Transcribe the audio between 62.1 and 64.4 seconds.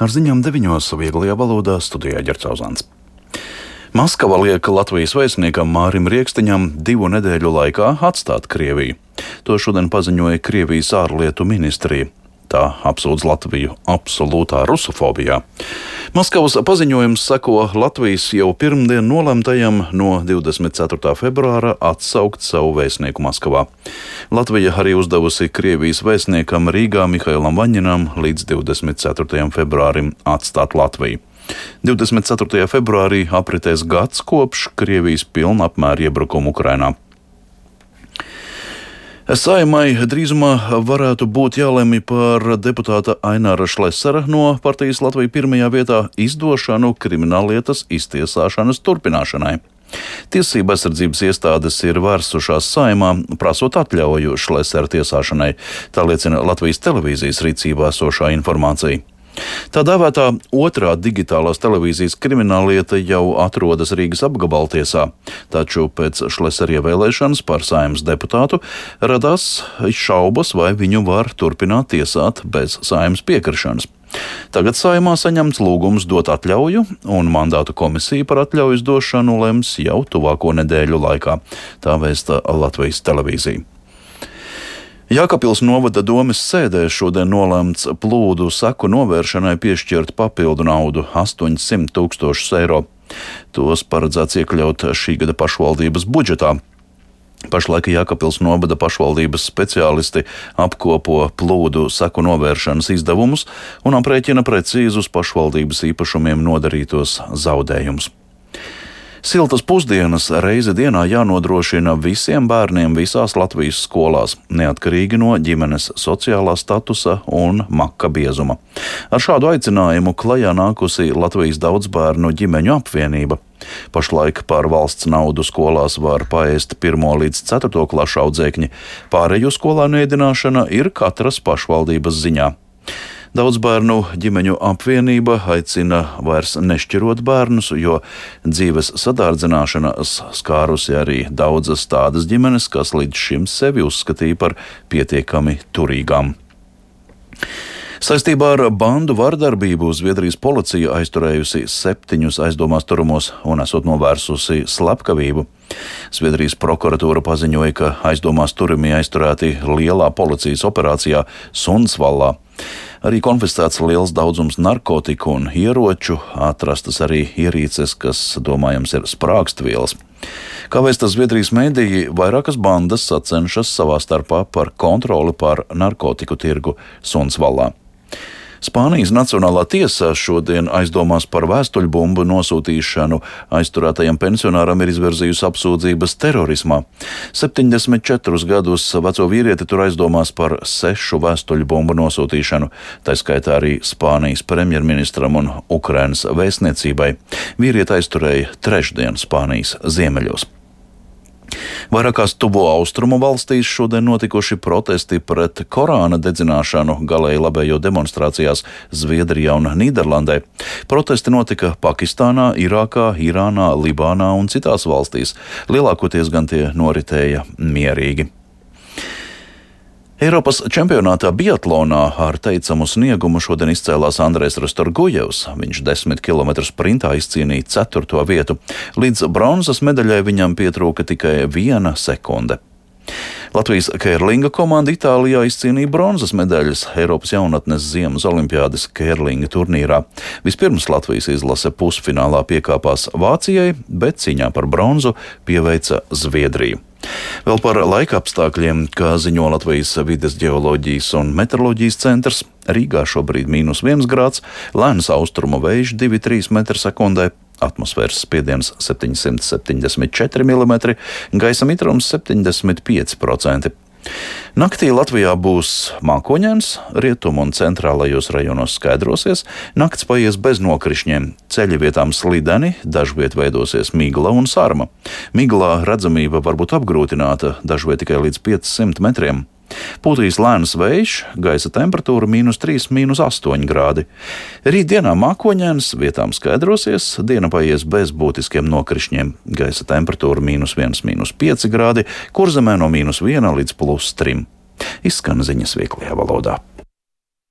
krimināllieta jau atrodas Rīgas